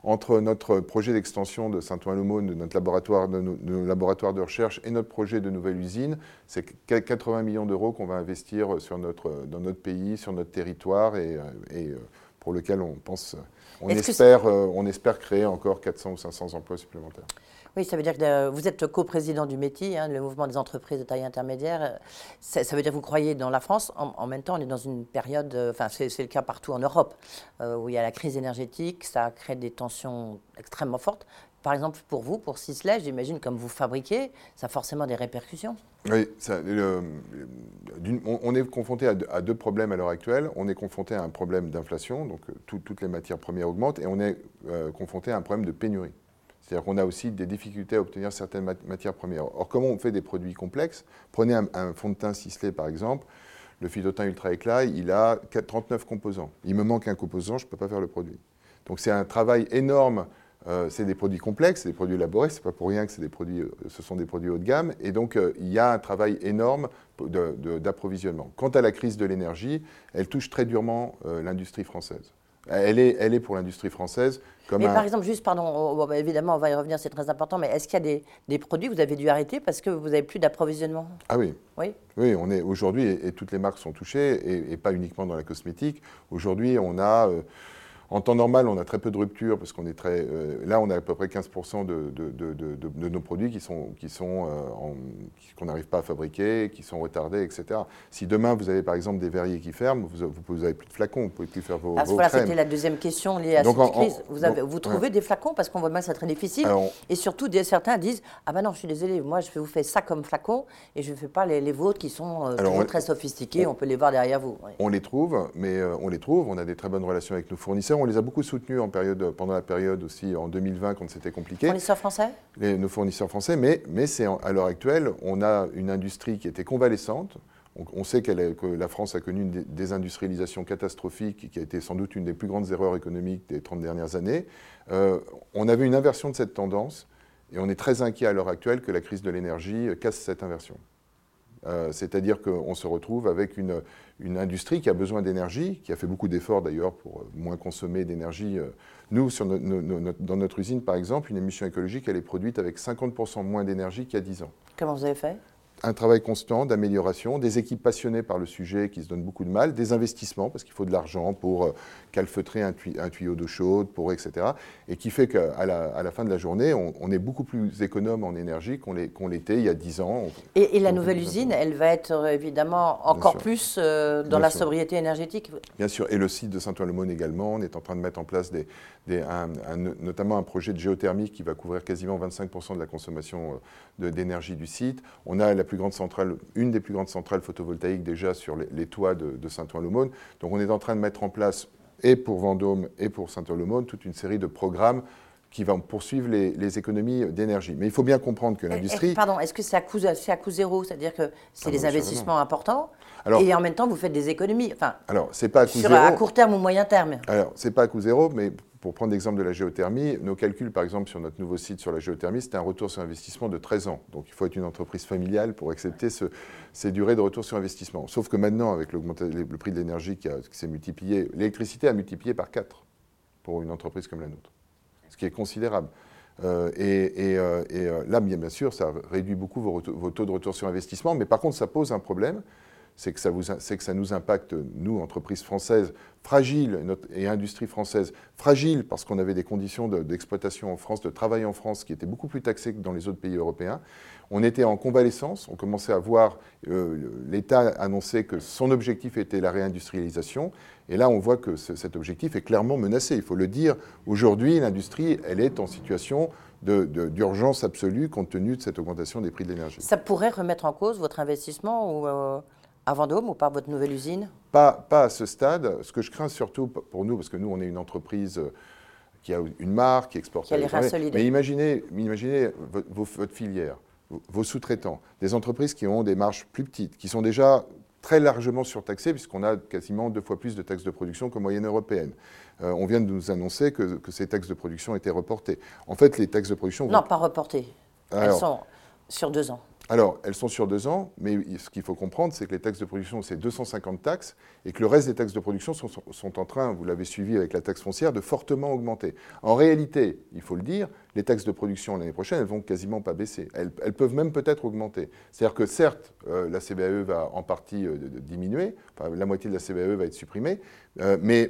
entre 0.05 0.39
notre 0.39 0.79
projet 0.79 1.13
d'extension 1.13 1.69
de 1.69 1.81
Saint-Ouen-l'Aumône, 1.81 2.47
de 2.47 2.53
notre 2.53 2.75
laboratoire 2.75 3.27
de, 3.27 4.41
recherche 4.41 4.79
et 4.83 4.91
notre 4.91 5.09
projet 5.09 5.41
de 5.41 5.49
nouvelle 5.49 5.77
usine, 5.77 6.17
c'est 6.47 6.63
80 6.85 7.43
millions 7.43 7.65
d'euros 7.65 7.91
qu'on 7.91 8.05
va 8.05 8.15
investir 8.15 8.79
sur 8.79 8.97
notre, 8.97 9.45
dans 9.47 9.59
notre 9.59 9.81
pays, 9.81 10.17
sur 10.17 10.31
notre 10.31 10.51
territoire 10.51 11.17
et, 11.17 11.37
et 11.73 11.93
pour 12.45 12.53
lequel 12.53 12.79
on 12.79 12.93
pense, 12.93 13.35
on 13.81 13.89
espère, 13.89 14.45
euh, 14.45 14.67
on 14.71 14.85
espère 14.85 15.17
créer 15.17 15.45
encore 15.45 15.81
400 15.81 16.11
ou 16.11 16.17
500 16.17 16.53
emplois 16.53 16.77
supplémentaires. 16.77 17.25
Oui, 17.77 17.83
ça 17.83 17.97
veut 17.97 18.03
dire 18.03 18.17
que 18.17 18.23
euh, 18.23 18.49
vous 18.49 18.69
êtes 18.69 18.87
coprésident 18.87 19.45
du 19.45 19.57
METI, 19.57 19.97
hein, 19.97 20.07
le 20.07 20.21
mouvement 20.21 20.47
des 20.47 20.55
entreprises 20.55 20.97
de 20.97 21.03
taille 21.03 21.25
intermédiaire. 21.25 21.99
Ça, 22.39 22.61
veut 22.73 22.81
dire 22.81 22.91
que 22.91 22.95
vous 22.95 23.01
croyez 23.01 23.35
dans 23.35 23.49
la 23.49 23.59
France. 23.59 23.91
En, 23.97 24.27
même 24.27 24.43
temps, 24.43 24.55
on 24.57 24.61
est 24.61 24.65
dans 24.65 24.77
une 24.77 25.05
période, 25.05 25.53
euh, 25.55 25.71
enfin 25.71 25.89
c'est 25.89 26.17
le 26.19 26.27
cas 26.27 26.41
partout 26.41 26.71
en 26.71 26.79
Europe, 26.79 27.15
euh, 27.59 27.75
où 27.75 27.89
il 27.89 27.95
y 27.95 27.97
a 27.97 28.01
la 28.01 28.11
crise 28.11 28.37
énergétique, 28.37 29.03
ça 29.03 29.29
crée 29.29 29.57
des 29.57 29.71
tensions 29.71 30.39
extrêmement 30.57 30.97
fortes. 30.99 31.27
Par 31.63 31.73
exemple, 31.73 31.99
pour 32.07 32.21
vous, 32.21 32.37
pour 32.37 32.59
Sisley, 32.59 33.01
j'imagine, 33.01 33.41
comme 33.41 33.57
vous 33.57 33.67
fabriquez, 33.67 34.31
ça 34.55 34.67
a 34.67 34.69
forcément 34.69 35.05
des 35.05 35.15
répercussions. 35.15 35.75
Oui, 36.09 36.29
on, 38.23 38.55
est 38.55 38.63
confronté 38.69 39.07
à, 39.07 39.41
deux 39.41 39.55
problèmes 39.55 39.91
à 39.91 39.95
l'heure 39.97 40.09
actuelle. 40.09 40.49
On 40.55 40.69
est 40.69 40.75
confronté 40.75 41.15
à 41.15 41.23
un 41.23 41.29
problème 41.29 41.71
d'inflation, 41.71 42.25
donc 42.25 42.41
toutes 42.67 43.01
les 43.01 43.07
matières 43.07 43.39
premières 43.39 43.67
augmentent, 43.67 43.97
et 43.97 44.05
on 44.05 44.19
est 44.19 44.37
confronté 44.93 45.31
à 45.31 45.37
un 45.37 45.41
problème 45.41 45.65
de 45.65 45.71
pénurie. 45.71 46.11
C'est-à-dire 46.65 46.83
qu'on 46.83 46.97
a 46.97 47.05
aussi 47.05 47.29
des 47.29 47.45
difficultés 47.45 47.95
à 47.95 48.01
obtenir 48.01 48.33
certaines 48.33 48.63
matières 48.87 49.13
premières. 49.13 49.45
Or, 49.55 49.67
comment 49.67 49.87
on 49.87 49.99
fait 49.99 50.11
des 50.11 50.21
produits 50.21 50.53
complexes 50.53 51.05
Prenez 51.31 51.53
un, 51.53 51.93
fond 51.93 52.09
de 52.09 52.15
teint 52.15 52.33
ciselé, 52.33 52.71
par 52.71 52.87
exemple. 52.87 53.27
Le 53.81 53.89
teint 53.89 54.25
ultra 54.25 54.51
éclat, 54.51 54.83
il 54.85 55.11
a 55.11 55.37
39 55.37 56.05
composants. 56.05 56.49
Il 56.63 56.73
me 56.73 56.83
manque 56.83 57.07
un 57.07 57.13
composant, 57.13 57.59
je 57.59 57.65
ne 57.65 57.69
peux 57.69 57.77
pas 57.77 57.87
faire 57.87 57.99
le 57.99 58.07
produit. 58.07 58.39
Donc 58.87 58.99
c'est 58.99 59.11
un 59.11 59.25
travail 59.25 59.67
énorme. 59.71 60.25
Euh, 60.67 60.89
c'est 60.89 61.05
des 61.05 61.13
produits 61.13 61.37
complexes, 61.37 61.83
c'est 61.83 61.89
des 61.89 61.93
produits 61.93 62.15
élaborés. 62.15 62.49
C'est 62.49 62.63
pas 62.63 62.71
pour 62.71 62.89
rien 62.89 63.05
que 63.05 63.11
euh, 63.21 63.69
ce 63.87 64.01
sont 64.01 64.15
des 64.15 64.25
produits 64.25 64.49
haut 64.49 64.57
de 64.57 64.63
gamme. 64.63 64.93
Et 65.01 65.11
donc 65.11 65.35
euh, 65.35 65.53
il 65.59 65.67
y 65.67 65.77
a 65.77 65.91
un 65.91 65.99
travail 65.99 66.39
énorme 66.41 66.87
d'approvisionnement. 67.19 68.51
Quant 68.55 68.69
à 68.69 68.81
la 68.81 68.91
crise 68.91 69.17
de 69.17 69.25
l'énergie, 69.25 69.83
elle 70.13 70.27
touche 70.27 70.49
très 70.49 70.65
durement 70.65 71.15
l'industrie 71.23 71.85
française. 71.85 72.33
Elle 72.67 72.99
est, 72.99 73.15
elle 73.19 73.33
est 73.33 73.39
pour 73.39 73.55
l'industrie 73.55 73.89
française 73.89 74.41
comme 74.67 74.81
Mais 74.81 74.87
par 74.87 75.03
exemple, 75.03 75.23
juste, 75.25 75.43
pardon, 75.43 76.05
bah, 76.07 76.17
évidemment, 76.17 76.55
on 76.55 76.57
va 76.57 76.71
y 76.71 76.75
revenir, 76.75 76.97
c'est 76.97 77.09
très 77.09 77.29
important, 77.29 77.57
mais 77.57 77.67
est-ce 77.67 77.87
qu'il 77.87 77.93
y 77.93 77.97
a 77.97 77.99
des, 77.99 78.23
des, 78.47 78.57
produits 78.57 78.89
que 78.89 78.95
vous 78.95 78.99
avez 78.99 79.15
dû 79.15 79.29
arrêter 79.29 79.59
parce 79.59 79.79
que 79.79 79.91
vous 79.91 80.09
n'avez 80.09 80.23
plus 80.23 80.39
d'approvisionnement? 80.39 81.07
Ah 81.29 81.37
oui. 81.37 81.53
Oui, 81.77 81.93
oui 82.17 82.35
on 82.35 82.49
est 82.49 82.61
aujourd'hui, 82.61 83.03
et, 83.03 83.31
toutes 83.31 83.51
les 83.51 83.59
marques 83.59 83.77
sont 83.77 83.91
touchées, 83.91 84.71
et, 84.71 84.77
pas 84.77 84.91
uniquement 84.91 85.27
dans 85.27 85.35
la 85.35 85.43
cosmétique. 85.43 86.01
Aujourd'hui, 86.31 86.79
on 86.79 86.97
a. 86.97 87.29
Euh, 87.29 87.41
en 88.09 88.21
temps 88.21 88.35
normal, 88.35 88.67
on 88.67 88.77
a 88.77 88.85
très 88.85 88.99
peu 88.99 89.09
de 89.09 89.17
ruptures 89.17 89.57
parce 89.57 89.73
qu'on 89.73 89.85
est 89.87 89.93
très. 89.93 90.21
Euh, 90.21 90.57
là, 90.65 90.79
on 90.79 90.89
a 90.89 90.95
à 90.95 91.01
peu 91.01 91.15
près 91.15 91.27
15% 91.27 91.85
de, 91.85 92.11
de, 92.11 93.09
nos 93.09 93.19
produits 93.19 93.49
qui 93.49 93.59
sont 93.59 93.89
qui 93.97 94.09
sont 94.09 94.47
euh, 94.47 94.93
qu'on 95.57 95.65
n'arrive 95.65 95.87
pas 95.87 95.99
à 95.99 96.01
fabriquer, 96.01 96.69
qui 96.73 96.83
sont 96.83 96.99
retardés, 96.99 97.43
etc. 97.43 97.81
Si 98.11 98.27
demain 98.27 98.53
vous 98.53 98.69
avez 98.69 98.83
par 98.83 98.95
exemple 98.95 99.19
des 99.19 99.29
verriers 99.29 99.59
qui 99.59 99.71
ferment, 99.71 100.07
vous, 100.07 100.31
vous, 100.47 100.63
avez 100.63 100.73
plus 100.73 100.87
de 100.87 100.93
flacons, 100.93 101.23
vous 101.23 101.29
pouvez 101.29 101.47
plus 101.47 101.61
faire 101.61 101.77
vos. 101.77 101.95
Ah, 101.97 102.03
voilà, 102.05 102.29
c'était 102.29 102.55
la 102.55 102.65
deuxième 102.65 102.97
question 102.97 103.39
liée 103.39 103.57
à 103.57 103.63
cette 103.63 103.75
crise. 103.75 104.23
vous, 104.29 104.43
avez, 104.43 104.61
vous 104.61 104.79
trouvez 104.79 105.09
des 105.09 105.21
flacons 105.21 105.53
parce 105.55 105.69
qu'on 105.69 105.79
voit 105.79 105.89
bien 105.89 105.99
que 105.99 106.05
c'est 106.05 106.13
très 106.13 106.27
difficile. 106.27 106.67
et 107.09 107.15
surtout, 107.15 107.47
certains 107.63 107.97
disent 107.97 108.21
ah 108.45 108.53
ben 108.53 108.61
non, 108.61 108.73
je 108.73 108.79
suis 108.79 108.87
désolé, 108.87 109.21
moi 109.21 109.39
je 109.39 109.49
vous 109.57 109.65
fais 109.65 109.83
ça 109.83 110.01
comme 110.01 110.23
flacon 110.23 110.65
et 110.95 111.01
je 111.01 111.11
ne 111.11 111.17
fais 111.17 111.27
pas 111.27 111.45
les, 111.45 111.71
vôtres 111.71 111.99
qui 111.99 112.09
sont 112.09 112.45
euh, 112.47 112.83
très 112.83 113.01
sophistiqués. 113.01 113.65
On, 113.65 113.73
peut 113.73 113.85
les 113.85 113.95
voir 113.95 114.11
derrière 114.11 114.39
vous. 114.39 114.57
On 114.79 114.89
les 114.89 115.01
trouve, 115.01 115.49
mais 115.55 115.81
on 116.01 116.07
les 116.09 116.19
trouve. 116.19 116.47
On 116.49 116.57
a 116.57 116.65
des 116.65 116.75
très 116.75 116.89
bonnes 116.89 117.03
relations 117.03 117.33
avec 117.33 117.49
nos 117.49 117.57
fournisseurs 117.57 117.94
on 117.95 118.05
les 118.05 118.17
a 118.17 118.21
beaucoup 118.21 118.43
soutenus 118.43 118.79
en 118.79 118.89
période, 118.89 119.31
pendant 119.31 119.53
la 119.53 119.61
période 119.61 120.03
aussi 120.03 120.35
en 120.35 120.47
2020 120.47 120.95
quand 120.95 121.09
c'était 121.09 121.31
compliqué. 121.31 121.67
Fournisseurs 121.67 121.97
français 121.97 122.29
Nos 122.59 122.87
fournisseurs 122.87 123.29
français, 123.29 123.55
mais, 123.55 123.83
mais 123.87 124.07
c'est 124.07 124.25
à 124.25 124.51
l'heure 124.51 124.65
actuelle, 124.65 125.11
on 125.21 125.41
a 125.41 125.67
une 125.73 125.89
industrie 125.89 126.39
qui 126.39 126.47
était 126.47 126.63
convalescente. 126.63 127.37
On, 127.93 128.05
sait 128.05 128.21
que 128.21 128.31
la 128.31 128.87
France 128.87 129.15
a 129.15 129.19
connu 129.19 129.41
une 129.41 129.65
désindustrialisation 129.67 130.63
catastrophique 130.63 131.51
qui 131.51 131.59
a 131.59 131.61
été 131.61 131.81
sans 131.81 131.95
doute 131.95 132.15
une 132.15 132.23
des 132.23 132.33
plus 132.33 132.47
grandes 132.47 132.71
erreurs 132.71 132.95
économiques 132.95 133.49
des 133.49 133.59
30 133.59 133.81
dernières 133.81 134.15
années. 134.15 134.45
Euh, 134.91 135.19
on 135.53 135.67
avait 135.67 135.85
une 135.85 135.95
inversion 135.95 136.29
de 136.29 136.37
cette 136.37 136.53
tendance 136.53 137.09
et 137.51 137.59
on 137.59 137.67
est 137.67 137.75
très 137.75 138.01
inquiet 138.01 138.27
à 138.27 138.33
l'heure 138.33 138.47
actuelle 138.47 138.79
que 138.79 138.93
la 138.93 139.01
crise 139.01 139.21
de 139.21 139.29
l'énergie 139.29 139.89
casse 139.99 140.15
cette 140.15 140.41
inversion. 140.41 140.77
Euh, 141.67 141.91
c'est-à-dire 141.91 142.41
qu'on 142.41 142.75
se 142.75 142.85
retrouve 142.85 143.27
avec 143.27 143.57
une, 143.57 143.81
industrie 144.37 144.81
qui 144.81 144.89
a 144.89 144.93
besoin 144.93 145.21
d'énergie, 145.21 145.81
qui 145.83 145.91
a 145.91 145.95
fait 145.95 146.07
beaucoup 146.07 146.27
d'efforts 146.27 146.61
d'ailleurs 146.61 146.93
pour 146.93 147.21
euh, 147.21 147.25
moins 147.33 147.57
consommer 147.57 148.05
d'énergie. 148.05 148.59
Euh. 148.59 148.69
Nous, 149.11 149.29
dans 150.19 150.35
notre 150.35 150.59
usine, 150.59 150.81
par 150.81 150.95
exemple, 150.95 151.31
une 151.31 151.37
émission 151.37 151.65
écologique, 151.65 152.07
elle 152.07 152.15
est 152.15 152.21
produite 152.21 152.59
avec 152.59 152.77
50% 152.77 153.43
moins 153.43 153.63
d'énergie 153.63 154.05
qu'il 154.05 154.15
y 154.15 154.17
a 154.17 154.25
10 154.25 154.43
ans. 154.43 154.51
Comment 154.77 154.95
vous 154.95 155.05
avez 155.05 155.15
fait? 155.15 155.37
Un 155.83 155.93
travail 155.93 156.21
constant 156.21 156.65
d'amélioration, 156.65 157.37
des 157.37 157.59
équipes 157.59 157.83
passionnées 157.83 158.23
par 158.23 158.37
le 158.37 158.45
sujet 158.45 158.89
qui 158.89 159.03
se 159.03 159.07
donnent 159.07 159.23
beaucoup 159.23 159.43
de 159.43 159.49
mal, 159.49 159.73
des 159.73 159.93
investissements 159.93 160.49
parce 160.49 160.63
qu'il 160.63 160.73
faut 160.73 160.85
de 160.85 160.91
l'argent 160.91 161.33
pour 161.33 161.65
euh, 161.65 161.75
calfeutrer 162.11 162.61
un, 162.61 162.73
tuyau 162.73 163.35
d'eau 163.35 163.47
chaude, 163.47 163.89
pour 163.89 164.13
etc. 164.13 164.47
Et 164.87 164.95
qui 164.95 165.09
fait 165.09 165.27
qu'à 165.27 165.65
la, 165.65 165.95
à 165.95 166.01
la, 166.01 166.11
fin 166.11 166.23
de 166.23 166.29
la 166.29 166.37
journée, 166.37 166.73
on, 166.73 167.11
est 167.11 167.19
beaucoup 167.19 167.43
plus 167.43 167.81
économe 167.81 168.23
en 168.23 168.35
énergie 168.35 168.79
qu'on 168.79 168.93
l'était 169.27 169.57
il 169.57 169.63
y 169.63 169.69
a 169.69 169.73
10 169.73 170.01
ans. 170.01 170.27
et, 170.55 170.79
la 170.79 170.91
nouvelle 170.91 171.17
usine, 171.17 171.51
elle 171.51 171.73
va 171.73 171.87
être 171.87 172.11
euh, 172.11 172.33
évidemment 172.33 173.07
encore 173.07 173.37
plus 173.37 173.75
euh, 173.77 174.23
dans 174.23 174.39
la 174.39 174.49
sobriété 174.49 174.95
énergétique 174.95 175.51
Bien 175.77 175.87
sûr. 175.87 176.07
Et 176.09 176.17
le 176.17 176.27
site 176.27 176.49
de 176.49 176.59
Saint-Ouen-le-Monde 176.59 177.09
également. 177.09 177.55
On 177.55 177.61
est 177.61 177.75
en 177.75 177.81
train 177.81 177.95
de 177.95 178.01
mettre 178.01 178.19
en 178.19 178.23
place 178.23 178.51
des, 178.51 178.65
notamment 179.99 180.37
un 180.37 180.43
projet 180.43 180.73
de 180.73 180.79
géothermie 180.79 181.29
qui 181.29 181.43
va 181.43 181.53
couvrir 181.53 181.83
quasiment 181.83 182.17
25% 182.17 182.75
de 182.75 182.79
la 182.79 182.85
consommation 182.85 183.59
d'énergie 183.99 184.55
du 184.55 184.67
site. 184.67 185.03
On 185.25 185.39
a 185.39 185.53
la 185.53 185.63
plus 185.65 185.77
grande 185.77 185.93
centrale, 185.93 186.37
une 186.55 186.71
des 186.71 186.79
plus 186.79 186.93
grandes 186.93 187.09
centrales 187.09 187.41
photovoltaïques 187.41 188.03
déjà 188.03 188.33
sur 188.33 188.55
les, 188.55 188.85
toits 188.85 189.15
de, 189.15 189.47
Saint-Ouen-l'Aumône. 189.47 190.09
Donc 190.39 190.53
on 190.53 190.59
est 190.59 190.69
en 190.69 190.79
train 190.79 190.95
de 190.95 191.01
mettre 191.01 191.23
en 191.23 191.29
place, 191.29 191.67
et 192.03 192.15
pour 192.15 192.39
Vendôme 192.39 192.87
et 192.97 193.09
pour 193.09 193.29
Saint-Ouen-l'Aumône, 193.29 193.85
toute 193.85 194.05
une 194.05 194.13
série 194.13 194.39
de 194.39 194.47
programmes 194.47 195.01
qui 195.51 195.63
vont 195.63 195.79
poursuivre 195.79 196.27
les, 196.29 196.77
économies 196.77 197.25
d'énergie. 197.27 197.75
Mais 197.77 197.85
il 197.85 197.91
faut 197.91 198.03
bien 198.03 198.19
comprendre 198.19 198.57
que 198.57 198.67
l'industrie... 198.67 199.13
Pardon, 199.13 199.39
est-ce 199.39 199.53
que 199.53 199.61
c'est 199.61 199.77
à, 199.77 199.81
coût, 199.81 199.99
à 200.05 200.37
coût 200.37 200.51
zéro? 200.51 200.83
C'est-à-dire 200.83 201.13
que 201.13 201.31
c'est 201.53 201.69
ah 201.69 201.71
des 201.71 201.85
investissements 201.85 202.39
importants 202.39 202.89
et 203.39 203.55
en 203.55 203.61
même 203.61 203.73
temps 203.73 203.87
vous 203.87 203.95
faites 203.95 204.11
des 204.11 204.29
économies 204.29 204.71
enfin, 204.73 204.95
Alors, 205.07 205.29
c'est 205.31 205.49
pas 205.49 205.61
à 205.61 205.65
coût 205.65 205.79
sur, 205.79 205.89
zéro. 205.89 205.95
À 205.95 206.11
court 206.11 206.33
terme 206.33 206.53
ou 206.53 206.57
moyen 206.57 206.85
terme 206.85 207.19
Alors, 207.27 207.51
c'est 207.55 207.71
pas 207.71 207.83
à 207.83 207.87
coût 207.87 208.01
zéro, 208.01 208.29
mais 208.29 208.51
pour 208.85 208.93
prendre 208.93 209.13
l'exemple 209.13 209.39
de 209.39 209.41
la 209.41 209.51
géothermie, 209.51 210.19
nos 210.21 210.35
calculs, 210.35 210.71
par 210.71 210.83
exemple, 210.83 211.09
sur 211.09 211.19
notre 211.19 211.41
nouveau 211.41 211.57
site 211.57 211.79
sur 211.79 211.91
la 211.91 211.97
géothermie, 211.97 212.39
c'était 212.39 212.57
un 212.57 212.61
retour 212.61 212.91
sur 212.91 213.01
investissement 213.01 213.49
de 213.49 213.57
13 213.57 213.87
ans. 213.87 214.03
Donc 214.11 214.27
il 214.27 214.33
faut 214.33 214.45
être 214.45 214.55
une 214.55 214.63
entreprise 214.63 215.05
familiale 215.05 215.55
pour 215.55 215.71
accepter 215.71 216.09
ces 216.11 216.91
durées 216.91 217.15
de 217.15 217.21
retour 217.21 217.43
sur 217.43 217.57
investissement. 217.57 218.05
Sauf 218.05 218.29
que 218.29 218.37
maintenant, 218.37 218.73
avec 218.73 218.93
le 218.93 219.57
prix 219.57 219.71
de 219.71 219.77
l'énergie 219.77 220.17
qui, 220.17 220.29
s'est 220.51 220.67
multiplié, 220.67 221.31
l'électricité 221.33 221.87
a 221.87 221.93
multiplié 221.93 222.35
par 222.35 222.51
4 222.51 222.85
pour 223.41 223.63
une 223.63 223.71
entreprise 223.71 224.07
comme 224.07 224.21
la 224.21 224.27
nôtre, 224.27 224.51
ce 225.09 225.17
qui 225.17 225.25
est 225.25 225.31
considérable. 225.31 225.87
Euh, 226.43 226.69
et, 226.75 227.39
euh, 227.39 227.63
euh, 227.73 228.03
là, 228.07 228.19
bien, 228.19 228.49
sûr, 228.49 228.71
ça 228.71 228.93
réduit 229.09 229.33
beaucoup 229.33 229.61
vos, 229.61 229.81
taux 229.81 230.25
de 230.27 230.31
retour 230.31 230.53
sur 230.53 230.67
investissement, 230.67 231.15
mais 231.15 231.25
par 231.25 231.39
contre, 231.39 231.55
ça 231.55 231.65
pose 231.65 231.91
un 231.91 231.97
problème 231.97 232.43
c'est 232.95 233.11
que, 233.11 233.19
ça 233.19 233.93
nous 233.93 234.13
impacte, 234.13 234.55
nous, 234.75 234.99
entreprises 234.99 235.43
françaises, 235.43 235.93
fragiles, 236.23 236.79
et 237.13 237.27
industrie 237.27 237.67
française, 237.67 238.13
fragile 238.35 238.85
parce 238.87 239.05
qu'on 239.05 239.19
avait 239.19 239.33
des 239.33 239.43
conditions 239.43 239.87
d'exploitation 239.87 240.71
en 240.73 240.77
France, 240.77 241.01
de 241.01 241.09
travail 241.09 241.45
en 241.45 241.53
France 241.53 241.83
qui 241.83 241.93
étaient 241.93 242.05
beaucoup 242.05 242.27
plus 242.27 242.41
taxées 242.41 242.73
que 242.73 242.79
dans 242.79 242.93
les 242.93 243.07
autres 243.07 243.19
pays 243.19 243.35
européens. 243.35 243.81
On 244.31 244.41
était 244.41 244.63
en 244.63 244.75
convalescence, 244.75 245.47
on 245.49 245.55
commençait 245.55 245.93
à 245.93 245.99
voir 245.99 246.39
euh, 246.67 246.97
l'État 247.27 247.67
annoncer 247.77 248.23
que 248.23 248.39
son 248.39 248.71
objectif 248.71 249.17
était 249.17 249.39
la 249.39 249.51
réindustrialisation, 249.51 250.51
et 250.89 250.97
là 250.97 251.09
on 251.09 251.19
voit 251.19 251.37
que 251.37 251.55
cet 251.55 251.95
objectif 251.95 252.35
est 252.35 252.41
clairement 252.41 252.77
menacé. 252.77 253.15
Il 253.15 253.21
faut 253.21 253.35
le 253.35 253.47
dire, 253.47 253.75
aujourd'hui 254.07 254.59
l'industrie, 254.59 255.19
elle 255.27 255.39
est 255.39 255.59
en 255.59 255.67
situation 255.67 256.29
d'urgence 256.63 257.63
absolue 257.63 258.09
compte 258.09 258.29
tenu 258.29 258.57
de 258.57 258.61
cette 258.61 258.79
augmentation 258.79 259.21
des 259.21 259.29
prix 259.29 259.43
de 259.43 259.49
l'énergie. 259.49 259.81
Ça 259.81 259.97
pourrait 259.97 260.29
remettre 260.29 260.65
en 260.65 260.73
cause 260.73 260.99
votre 260.99 261.19
investissement 261.19 261.99
ou, 261.99 262.07
euh, 262.07 262.39
à 262.85 262.93
Vendôme 262.93 263.29
ou 263.29 263.33
par 263.33 263.51
votre 263.51 263.69
nouvelle 263.69 263.91
usine 263.91 264.29
pas, 264.51 264.71
pas 264.71 265.03
à 265.03 265.09
ce 265.09 265.25
stade. 265.25 265.81
Ce 265.81 265.91
que 265.91 266.01
je 266.01 266.11
crains 266.11 266.29
surtout 266.29 266.67
pour 266.67 267.03
nous, 267.03 267.17
parce 267.17 267.29
que 267.29 267.37
nous 267.37 267.49
on 267.49 267.59
est 267.59 267.67
une 267.67 267.77
entreprise 267.77 268.37
euh, 268.37 268.53
qui 269.21 269.33
a 269.33 269.39
une 269.59 269.73
marque, 269.73 270.13
qui 270.13 270.17
exporte. 270.17 270.47
Qui 270.47 270.53
a 270.53 270.57
les 270.57 271.11
Mais 271.11 271.25
imaginez, 271.25 271.83
imaginez 271.97 272.51
votre, 272.71 273.33
filière, 273.33 273.77
vos 274.29 274.43
sous-traitants, 274.43 275.01
des 275.19 275.33
entreprises 275.33 275.73
qui 275.73 275.87
ont 275.87 276.03
des 276.03 276.15
marges 276.15 276.45
plus 276.53 276.63
petites, 276.63 276.95
qui 276.95 277.09
sont 277.09 277.21
déjà 277.21 277.65
très 278.01 278.19
largement 278.19 278.63
surtaxées, 278.63 279.11
puisqu'on 279.11 279.41
a 279.41 279.57
quasiment 279.57 280.09
deux 280.11 280.21
fois 280.21 280.39
plus 280.39 280.55
de 280.55 280.61
taxes 280.61 280.83
de 280.83 280.91
production 280.91 281.29
que 281.29 281.39
moyenne 281.39 281.65
européenne. 281.65 282.11
Euh, 282.61 282.71
on 282.71 282.85
vient 282.85 283.01
de 283.01 283.07
nous 283.07 283.31
annoncer 283.31 283.71
que, 283.71 283.99
ces 284.09 284.27
taxes 284.27 284.47
de 284.47 284.53
production 284.53 284.95
étaient 284.95 285.09
reportées. 285.09 285.59
En 285.87 285.95
fait, 285.95 286.17
les 286.19 286.27
taxes 286.27 286.49
de 286.49 286.55
production... 286.55 286.87
Non, 286.87 287.01
pas 287.01 287.15
reportées. 287.15 287.67
Elles 288.11 288.31
sont 288.31 288.59
sur 289.09 289.31
deux 289.31 289.49
ans. 289.49 289.59
Alors, 289.87 290.19
elles 290.23 290.33
sont 290.33 290.47
sur 290.47 290.65
deux 290.65 290.87
ans, 290.87 291.13
mais 291.19 291.37
ce 291.59 291.69
qu'il 291.69 291.83
faut 291.83 291.93
comprendre, 291.93 292.33
c'est 292.33 292.47
que 292.47 292.51
les 292.51 292.59
taxes 292.59 292.79
de 292.79 292.85
production, 292.85 293.21
c'est 293.21 293.35
250 293.35 294.01
taxes, 294.01 294.35
et 294.65 294.71
que 294.71 294.79
le 294.79 294.87
reste 294.87 295.07
des 295.07 295.13
taxes 295.13 295.33
de 295.33 295.39
production 295.39 295.73
sont, 295.73 296.39
en 296.39 296.45
train, 296.45 296.73
vous 296.73 296.85
l'avez 296.85 297.05
suivi 297.05 297.37
avec 297.37 297.53
la 297.53 297.61
taxe 297.61 297.83
foncière, 297.83 298.11
de 298.11 298.19
fortement 298.19 298.71
augmenter. 298.71 299.13
En 299.43 299.53
réalité, 299.53 300.19
il 300.33 300.41
faut 300.41 300.55
le 300.55 300.63
dire, 300.63 300.87
les 301.13 301.23
taxes 301.23 301.43
de 301.43 301.51
production 301.51 301.97
l'année 301.97 302.13
prochaine, 302.13 302.39
elles 302.39 302.47
vont 302.47 302.61
quasiment 302.61 303.01
pas 303.01 303.13
baisser. 303.13 303.47
Elles, 303.53 303.71
peuvent 303.93 304.15
même 304.15 304.31
peut-être 304.31 304.65
augmenter. 304.65 305.09
C'est-à-dire 305.31 305.53
que 305.53 305.67
certes, 305.67 306.13
euh, 306.27 306.49
la 306.49 306.59
CBAE 306.59 307.03
va 307.03 307.29
en 307.31 307.43
partie 307.43 307.85
euh, 307.85 307.95
diminuer, 308.21 308.75
la 308.99 309.25
moitié 309.27 309.51
de 309.51 309.55
la 309.55 309.61
CBAE 309.61 309.95
va 309.95 310.05
être 310.05 310.15
supprimée, 310.15 310.59
euh, 310.99 311.17
mais, 311.21 311.47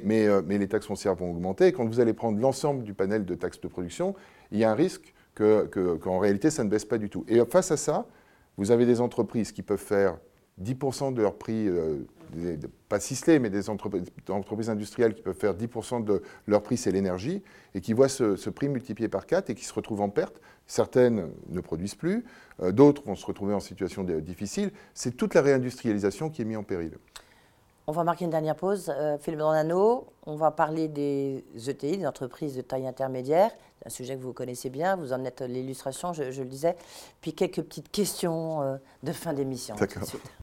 les 0.58 0.68
taxes 0.68 0.86
foncières 0.86 1.14
vont 1.14 1.30
augmenter. 1.30 1.72
quand 1.72 1.86
vous 1.86 2.00
allez 2.00 2.12
prendre 2.12 2.38
l'ensemble 2.38 2.82
du 2.82 2.92
panel 2.92 3.24
de 3.24 3.34
taxes 3.34 3.62
de 3.62 3.68
production, 3.68 4.14
il 4.50 4.58
y 4.58 4.64
a 4.64 4.70
un 4.70 4.74
risque 4.74 5.14
qu'en 5.34 6.18
réalité, 6.18 6.50
ça 6.50 6.64
ne 6.64 6.68
baisse 6.68 6.84
pas 6.84 6.98
du 6.98 7.08
tout. 7.08 7.24
Et 7.28 7.42
face 7.46 7.70
à 7.70 7.76
ça, 7.76 8.06
vous 8.56 8.70
avez 8.70 8.86
des 8.86 9.00
entreprises 9.00 9.52
qui 9.52 9.62
peuvent 9.62 9.78
faire 9.78 10.18
10% 10.62 11.12
de 11.12 11.20
leur 11.20 11.36
prix, 11.36 11.68
euh, 11.68 11.98
pas 12.88 12.98
ciselés, 12.98 13.38
mais 13.38 13.50
des 13.50 13.68
entreprises, 13.68 14.70
industrielles 14.70 15.14
qui 15.14 15.22
peuvent 15.22 15.36
faire 15.36 15.54
10% 15.54 16.02
de 16.02 16.22
leur 16.46 16.62
prix, 16.62 16.76
c'est 16.76 16.90
l'énergie, 16.90 17.42
et 17.74 17.80
qui 17.80 17.92
voient 17.92 18.08
ce, 18.08 18.50
prix 18.50 18.68
multiplié 18.68 19.08
par 19.08 19.26
4 19.26 19.50
et 19.50 19.54
qui 19.54 19.64
se 19.64 19.74
retrouvent 19.74 20.00
en 20.00 20.08
perte. 20.08 20.40
Certaines 20.66 21.28
ne 21.50 21.60
produisent 21.60 21.94
plus, 21.94 22.24
euh, 22.62 22.72
d'autres 22.72 23.02
vont 23.04 23.16
se 23.16 23.26
retrouver 23.26 23.54
en 23.54 23.60
situation 23.60 24.02
difficile. 24.04 24.70
C'est 24.94 25.16
toute 25.16 25.34
la 25.34 25.42
réindustrialisation 25.42 26.30
qui 26.30 26.42
est 26.42 26.46
mise 26.46 26.56
en 26.56 26.64
péril. 26.64 26.92
On 27.88 27.92
va 27.92 28.02
marquer 28.02 28.24
une 28.24 28.32
dernière 28.32 28.56
pause. 28.56 28.92
Euh, 28.94 29.16
Philippe 29.18 29.38
Dornano, 29.38 30.08
on 30.26 30.34
va 30.34 30.50
parler 30.50 30.88
des 30.88 31.44
ETI, 31.68 31.98
des 31.98 32.06
entreprises 32.06 32.56
de 32.56 32.62
taille 32.62 32.86
intermédiaire. 32.86 33.52
C'est 33.78 33.86
un 33.86 33.90
sujet 33.90 34.16
que 34.16 34.22
vous 34.22 34.32
connaissez 34.32 34.70
bien, 34.70 34.96
vous 34.96 35.12
en 35.12 35.24
êtes 35.24 35.42
l'illustration, 35.42 36.12
je, 36.12 36.24
le 36.24 36.48
disais. 36.48 36.76
Puis 37.20 37.32
quelques 37.32 37.62
petites 37.62 37.92
questions 37.92 38.62
euh, 38.62 38.76
de 39.04 39.12
fin 39.12 39.32
d'émission. 39.32 39.76
D'accord. 39.76 40.02